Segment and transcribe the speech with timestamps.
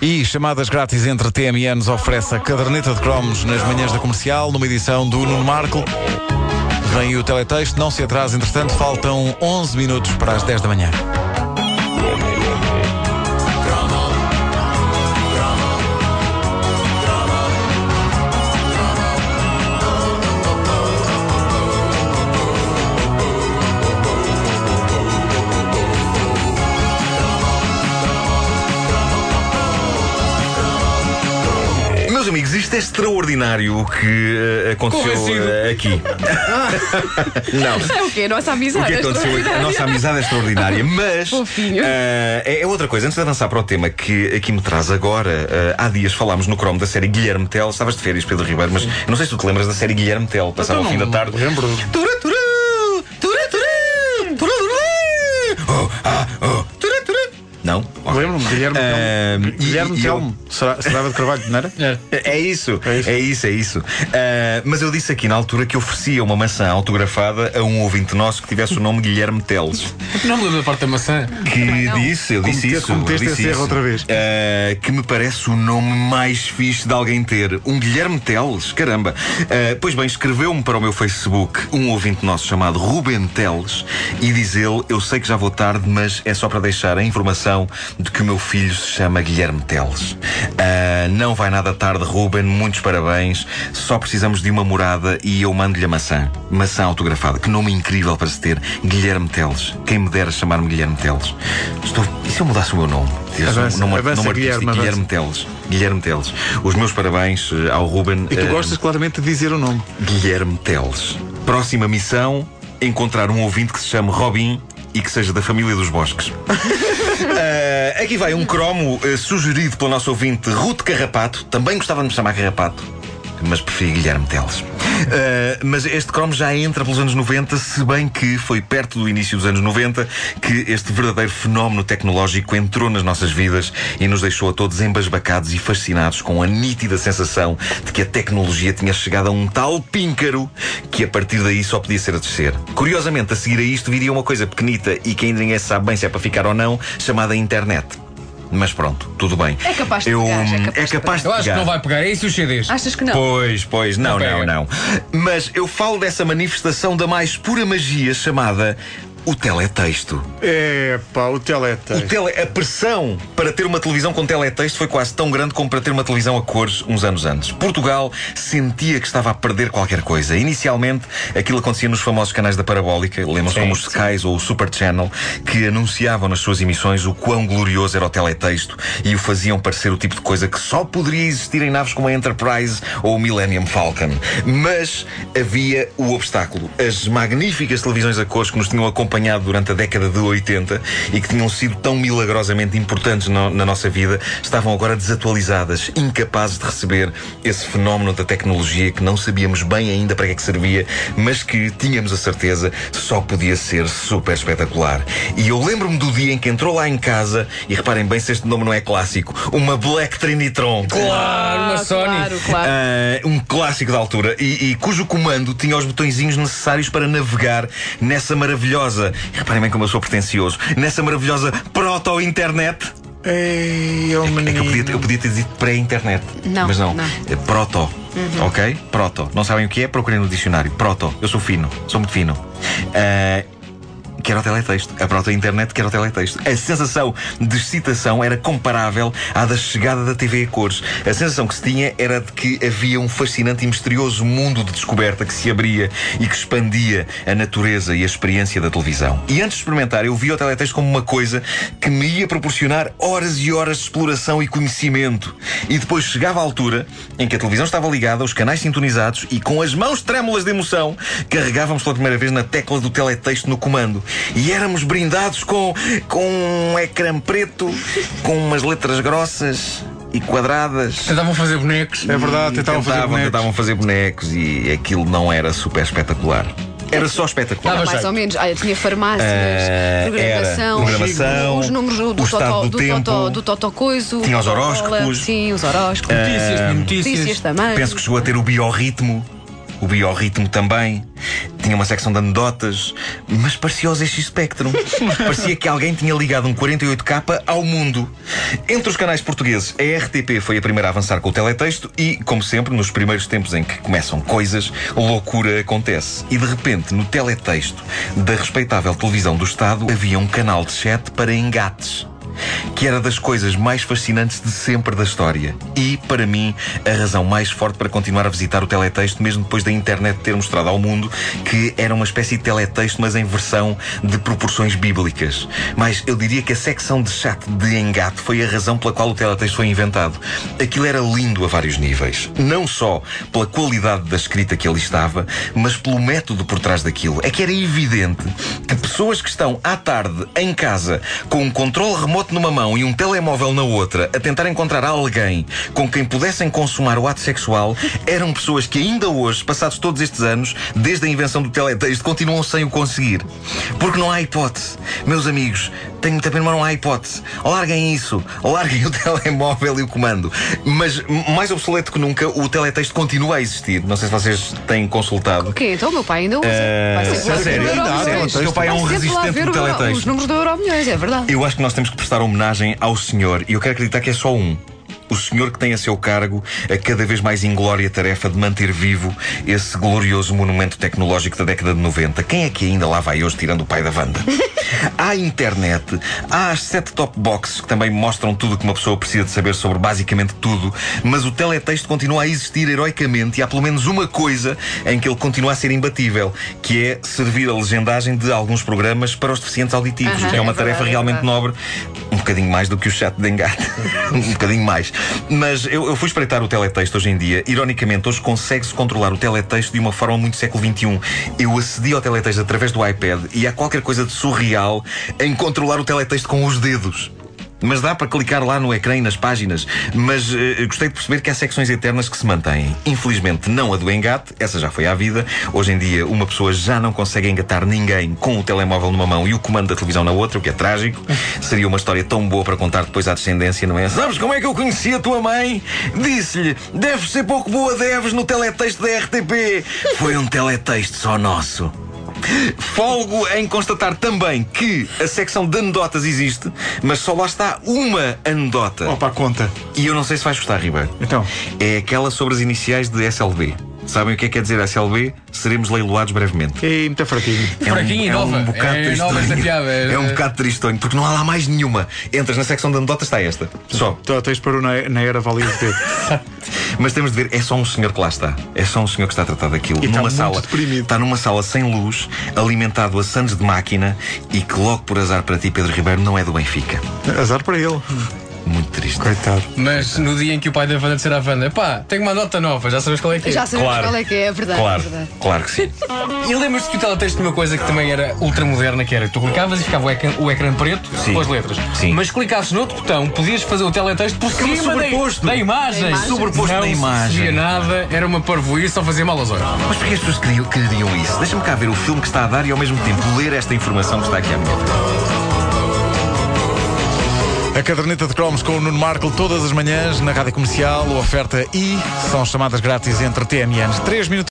[0.00, 4.64] E chamadas grátis entre TMNs oferece a caderneta de cromos nas manhãs da comercial, numa
[4.64, 5.84] edição do Nuno Marco.
[6.96, 10.90] Vem o teletexto, não se atrase, entretanto, faltam 11 minutos para as 10 da manhã.
[32.58, 36.00] Isto é extraordinário o que eh, aconteceu eh, aqui.
[37.52, 37.96] Não.
[37.96, 38.22] É o quê?
[38.24, 38.86] A nossa O amizade.
[38.86, 39.30] que é aconteceu?
[39.30, 39.62] A extraordinária.
[39.62, 43.06] nossa amizade é extraordinária, mas eh, é, é outra coisa.
[43.06, 46.56] Antes de avançar para o tema que aqui me traz agora, há dias falámos no
[46.56, 47.70] Chrome da série Guilherme Tell.
[47.70, 50.26] Estavas de férias, Pedro Ribeiro, mas não sei se tu te lembras da série Guilherme
[50.26, 50.52] Tell.
[50.52, 51.36] Passava ao fim da tarde.
[51.36, 51.68] Lembro.
[51.92, 52.34] Tura, tura,
[53.20, 53.68] tura, tura,
[54.36, 54.88] tura, tura.
[55.68, 56.17] Oh, ah,
[58.18, 59.46] Lembro-me, Guilherme Telmo.
[59.48, 60.38] e- Guilherme e Telmo.
[60.50, 61.72] Será, será de Carvalho, não era?
[62.10, 63.08] É isso, É isso.
[63.10, 63.84] é isso, é isso.
[64.12, 68.14] Ah, mas eu disse aqui na altura que oferecia uma maçã autografada a um ouvinte
[68.16, 69.94] nosso que tivesse o nome Guilherme Teles.
[70.24, 71.26] Não me lembro da parte da maçã.
[71.44, 72.86] Que disse, eu disse isso.
[72.86, 73.60] cometeste eu disse esse erro isso.
[73.62, 74.06] outra vez.
[74.08, 77.60] Ah, que me parece o nome mais fixe de alguém ter.
[77.64, 79.14] Um Guilherme Teles, caramba.
[79.42, 83.84] Ah, pois bem, escreveu-me para o meu Facebook um ouvinte nosso chamado Ruben Teles
[84.20, 87.02] e diz ele: Eu sei que já vou tarde, mas é só para deixar a
[87.02, 87.66] informação
[88.08, 90.16] de que o meu filho se chama Guilherme Teles.
[90.56, 93.46] Ah, não vai nada tarde, Ruben, muitos parabéns.
[93.72, 96.30] Só precisamos de uma morada e eu mando-lhe a maçã.
[96.50, 97.38] Maçã autografada.
[97.38, 98.60] Que nome incrível para se ter.
[98.84, 99.74] Guilherme Teles.
[99.86, 101.34] Quem me dera chamar-me Guilherme Teles.
[101.84, 102.04] Estou...
[102.24, 103.10] E se eu mudasse o meu nome?
[103.46, 105.46] Avança, nome, avança, nome Guilherme, Guilherme Teles.
[105.68, 106.32] Guilherme Teles.
[106.64, 108.26] Os meus parabéns eh, ao Ruben.
[108.30, 109.82] E tu eh, gostas claramente de dizer o nome.
[110.00, 111.18] Guilherme Teles.
[111.44, 112.48] Próxima missão:
[112.80, 114.60] encontrar um ouvinte que se chame Robin
[114.94, 116.32] e que seja da família dos Bosques.
[117.20, 121.44] Ah, aqui vai um cromo eh, sugerido pelo nosso ouvinte Ruth Carrapato.
[121.44, 122.82] Também gostava de me chamar Carrapato,
[123.42, 124.64] mas preferi Guilherme Teles.
[125.06, 129.08] Ah, mas este cromo já entra pelos anos 90, se bem que foi perto do
[129.08, 130.08] início dos anos 90
[130.40, 135.52] que este verdadeiro fenómeno tecnológico entrou nas nossas vidas e nos deixou a todos embasbacados
[135.52, 139.80] e fascinados com a nítida sensação de que a tecnologia tinha chegado a um tal
[139.80, 140.50] píncaro
[140.90, 142.52] que a partir daí só podia ser a descer.
[142.74, 145.96] Curiosamente, a seguir a isto viria uma coisa pequenita e que ainda ninguém sabe bem
[145.96, 148.07] se é para ficar ou não, chamada internet.
[148.50, 149.56] Mas pronto, tudo bem.
[149.64, 151.64] É capaz de Eu, pegar, é capaz é de capaz de Eu acho que não
[151.64, 151.98] vai pegar.
[151.98, 152.70] É isso os CDs.
[152.70, 153.12] Achas que não?
[153.12, 154.68] Pois, pois, não, Não não, não.
[155.12, 158.76] Mas eu falo dessa manifestação da mais pura magia chamada
[159.24, 160.22] o teletexto.
[160.40, 162.06] É pá, o O teletexto.
[162.08, 165.80] tele, a pressão para ter uma televisão com teletexto foi quase tão grande como para
[165.80, 167.52] ter uma televisão a cores uns anos antes.
[167.52, 170.36] Portugal sentia que estava a perder qualquer coisa.
[170.36, 171.04] Inicialmente,
[171.36, 175.10] aquilo acontecia nos famosos canais da Parabólica, lembram-se como os Skies ou o Super Channel,
[175.44, 179.92] que anunciavam nas suas emissões o quão glorioso era o teletexto e o faziam parecer
[179.92, 183.20] o tipo de coisa que só poderia existir em naves como a Enterprise ou o
[183.20, 184.10] Millennium Falcon.
[184.46, 185.06] Mas
[185.38, 186.70] havia o obstáculo.
[186.78, 189.07] As magníficas televisões a cores que nos tinham acompanhado
[189.42, 190.80] durante a década de 80
[191.12, 196.58] e que tinham sido tão milagrosamente importantes no- na nossa vida estavam agora desatualizadas, incapazes
[196.58, 200.42] de receber esse fenómeno da tecnologia que não sabíamos bem ainda para que é que
[200.42, 200.86] servia,
[201.16, 205.00] mas que tínhamos a certeza só podia ser super espetacular.
[205.36, 208.32] E eu lembro-me do dia em que entrou lá em casa, e reparem bem se
[208.32, 210.86] este nome não é clássico, uma Black Trinitron.
[210.88, 212.04] Claro, uma Ah, Sony.
[212.16, 212.68] Claro, claro.
[212.70, 217.68] Ah, um clássico da altura e, e cujo comando tinha os botõezinhos necessários para navegar
[218.00, 218.97] nessa maravilhosa,
[219.32, 222.92] reparem bem como eu sou pretencioso, nessa maravilhosa proto-internet.
[223.24, 226.22] Ei, oh É que eu podia, eu podia ter dito pré-internet.
[226.44, 226.94] Não, Mas não.
[226.94, 227.04] não.
[227.28, 227.88] É proto.
[228.46, 228.76] Ok?
[228.90, 229.28] Proto.
[229.34, 229.88] Não sabem o que é?
[229.88, 230.70] Procurem no dicionário.
[230.72, 231.12] Proto.
[231.20, 231.68] Eu sou fino.
[231.86, 232.36] Sou muito fino.
[232.94, 233.44] Ah,
[234.28, 234.94] que era o teletexto.
[235.02, 236.38] A própria internet que era o teletexto.
[236.46, 240.82] A sensação de excitação era comparável à da chegada da TV a cores.
[241.00, 244.72] A sensação que se tinha era de que havia um fascinante e misterioso mundo de
[244.72, 245.90] descoberta que se abria
[246.20, 249.18] e que expandia a natureza e a experiência da televisão.
[249.28, 251.42] E antes de experimentar, eu vi o teletexto como uma coisa
[251.80, 255.34] que me ia proporcionar horas e horas de exploração e conhecimento.
[255.70, 256.86] E depois chegava a altura
[257.18, 260.50] em que a televisão estava ligada, os canais sintonizados e com as mãos trêmulas de
[260.50, 260.94] emoção
[261.30, 264.04] carregávamos pela primeira vez na tecla do teletexto no comando.
[264.34, 265.74] E éramos brindados com,
[266.08, 266.24] com
[266.74, 267.72] um ecrã preto,
[268.22, 270.96] com umas letras grossas e quadradas.
[271.06, 272.08] Tentavam fazer bonecos.
[272.08, 273.24] É verdade, tentavam fazer bonecos.
[273.24, 276.46] tentavam fazer bonecos e aquilo não era super espetacular.
[276.90, 277.74] Era só espetacular.
[277.76, 278.34] Dava Mais ou menos.
[278.36, 282.94] Ah, eu tinha farmácias, Ah, programação, era programação, os números do, totó, do do, tempo.
[283.02, 284.22] totó, do Totó Coiso.
[284.22, 285.18] Tinha os horóscopos.
[285.18, 286.16] Sim, os horóscopos.
[286.16, 287.06] Notícias, notícias.
[287.18, 287.74] Notícias também.
[287.74, 289.22] Penso que chegou a ter o biorritmo.
[289.82, 291.04] o biorritmo também,
[291.68, 292.94] tinha uma secção de anedotas,
[293.28, 294.72] mas parecia o ZX Spectrum.
[295.18, 298.10] parecia que alguém tinha ligado um 48K ao mundo.
[298.66, 302.16] Entre os canais portugueses, a RTP foi a primeira a avançar com o teletexto e,
[302.24, 306.24] como sempre, nos primeiros tempos em que começam coisas, loucura acontece.
[306.30, 307.84] E de repente, no teletexto
[308.16, 312.06] da respeitável televisão do Estado, havia um canal de chat para engates
[312.74, 315.54] que era das coisas mais fascinantes de sempre da história.
[315.76, 316.54] E, para mim,
[316.84, 320.34] a razão mais forte para continuar a visitar o teletexto, mesmo depois da internet ter
[320.34, 321.10] mostrado ao mundo
[321.44, 325.48] que era uma espécie de teletexto, mas em versão de proporções bíblicas.
[325.76, 329.10] Mas eu diria que a secção de chat de engate foi a razão pela qual
[329.10, 330.18] o teletexto foi inventado.
[330.60, 332.30] Aquilo era lindo a vários níveis.
[332.38, 333.02] Não só
[333.32, 337.20] pela qualidade da escrita que ali estava, mas pelo método por trás daquilo.
[337.22, 338.24] É que era evidente
[338.66, 342.84] que pessoas que estão à tarde em casa com um controle remoto numa mão e
[342.84, 347.76] um telemóvel na outra a tentar encontrar alguém com quem pudessem consumar o ato sexual
[348.06, 352.42] eram pessoas que ainda hoje, passados todos estes anos, desde a invenção do teletexto, continuam
[352.42, 353.24] sem o conseguir.
[353.78, 354.76] Porque não há hipótese.
[355.06, 355.70] Meus amigos,
[356.00, 357.22] tenho muita pena, mas não há hipótese.
[357.44, 358.22] Larguem isso.
[358.42, 360.32] Larguem o telemóvel e o comando.
[360.64, 361.02] Mas,
[361.34, 363.82] mais obsoleto que nunca, o teletexto continua a existir.
[363.84, 365.50] Não sei se vocês têm consultado.
[365.50, 365.74] O quê?
[365.74, 366.48] Então o meu pai ainda usa.
[366.48, 368.46] Lá a sério?
[368.46, 368.48] o?
[368.48, 369.98] O pai é um resistente do teletexto.
[369.98, 371.32] Os números do Euro Milhões, é verdade.
[371.32, 374.10] Eu acho que nós temos que prestar homenagem ao senhor, e eu quero acreditar que
[374.10, 374.56] é só um.
[375.08, 378.72] O senhor que tem a seu cargo a cada vez mais inglória tarefa de manter
[378.72, 379.14] vivo
[379.46, 382.22] esse glorioso monumento tecnológico da década de 90.
[382.22, 384.20] Quem é que ainda lá vai hoje tirando o pai da Wanda?
[384.96, 385.98] há internet,
[386.30, 389.54] há as set-top boxes que também mostram tudo o que uma pessoa precisa de saber
[389.54, 390.72] sobre basicamente tudo,
[391.02, 394.56] mas o teletexto continua a existir heroicamente e há pelo menos uma coisa
[394.86, 396.32] em que ele continua a ser imbatível,
[396.62, 400.22] que é servir a legendagem de alguns programas para os deficientes auditivos.
[400.22, 401.26] Aham, é uma é tarefa verdade, é realmente verdade.
[401.26, 401.54] nobre,
[402.28, 403.56] bocadinho mais do que o chat de engate.
[404.12, 404.92] um bocadinho mais.
[405.30, 407.42] Mas eu, eu fui espreitar o teletexto hoje em dia.
[407.46, 411.00] Ironicamente, hoje consegue-se controlar o teletexto de uma forma muito século XXI.
[411.38, 414.84] Eu acedi ao teletexto através do iPad e há qualquer coisa de surreal
[415.18, 417.10] em controlar o teletexto com os dedos.
[417.60, 419.66] Mas dá para clicar lá no ecrã e nas páginas.
[419.94, 422.74] Mas eh, gostei de perceber que há secções eternas que se mantêm.
[422.86, 425.26] Infelizmente, não a do engate, essa já foi à vida.
[425.52, 429.26] Hoje em dia, uma pessoa já não consegue engatar ninguém com o telemóvel numa mão
[429.26, 431.00] e o comando da televisão na outra, o que é trágico.
[431.40, 433.88] Seria uma história tão boa para contar depois à descendência, não é?
[433.88, 435.62] Sabes como é que eu conheci a tua mãe?
[435.94, 439.64] Disse-lhe: deves ser pouco boa, deves no teletexto da RTP.
[439.96, 441.72] Foi um teletexto só nosso.
[442.58, 446.50] Folgo em constatar também que a secção de anedotas existe,
[446.82, 448.88] mas só lá está uma anedota.
[448.90, 449.50] Opa, conta.
[449.76, 450.88] E eu não sei se vais gostar, Ribeiro.
[451.00, 451.24] Então.
[451.60, 453.54] É aquela sobre as iniciais de SLB.
[453.86, 455.14] Sabem o que é que quer dizer SLB?
[455.32, 456.64] Seremos leiloados brevemente.
[456.64, 457.48] E muito fraquinho.
[457.64, 458.36] É um, Fraquinho e é nova.
[458.36, 459.14] um bocado É tristonho.
[459.14, 459.70] nova piada.
[459.70, 461.88] É um bocado tristonho, porque não há lá mais nenhuma.
[462.12, 463.48] Entras na secção de anedotas, está esta.
[463.68, 463.96] Só.
[464.02, 465.74] Então, tens para na, na era Azevedo.
[466.78, 468.36] Mas temos de ver, é só um senhor que lá está.
[468.54, 469.80] É só um senhor que está a tratar daquilo.
[469.82, 470.40] E está numa muito sala.
[470.40, 470.82] deprimido.
[470.82, 473.96] Está numa sala sem luz, alimentado a sandes de máquina
[474.32, 476.80] e que logo por azar para ti, Pedro Ribeiro, não é do Benfica.
[477.18, 477.80] Azar para ele.
[478.48, 478.98] Muito triste.
[479.00, 479.42] Coitado.
[479.56, 482.14] Mas no dia em que o pai da Wanda disser à Wanda, pá, tenho uma
[482.14, 483.32] nota nova, já sabes qual é que é.
[483.32, 483.88] Já sabemos Claro.
[483.88, 484.60] qual é que é, é verdade.
[484.60, 485.08] Claro, é verdade.
[485.20, 485.70] claro que sim.
[486.28, 489.20] E lembras-te que o teletexto tinha uma coisa que também era ultramoderna, que era tu
[489.20, 491.14] clicavas e ficava o ecrã, o ecrã preto Sim.
[491.14, 491.56] com as letras.
[491.74, 491.92] Sim.
[491.92, 495.26] Mas clicasses no outro botão, podias fazer o teletexto por cima da, sobreposto.
[495.26, 495.82] da imagem.
[495.82, 496.08] Da imagem.
[496.08, 497.22] Sobreposto não da imagem.
[497.22, 499.44] via nada, era uma parvoíce, só fazia mal aos olhos.
[499.68, 501.18] Mas porquê as pessoas queriam, queriam isso?
[501.18, 503.54] Deixa-me cá ver o filme que está a dar e ao mesmo tempo ler esta
[503.54, 505.27] informação que está aqui à minha frente.
[507.58, 510.88] A caderneta de cromos com o Nuno Marco todas as manhãs na rádio comercial.
[510.96, 511.76] Oferta I
[512.08, 513.80] são chamadas grátis entre TMNs.
[513.80, 514.26] 3 minutos.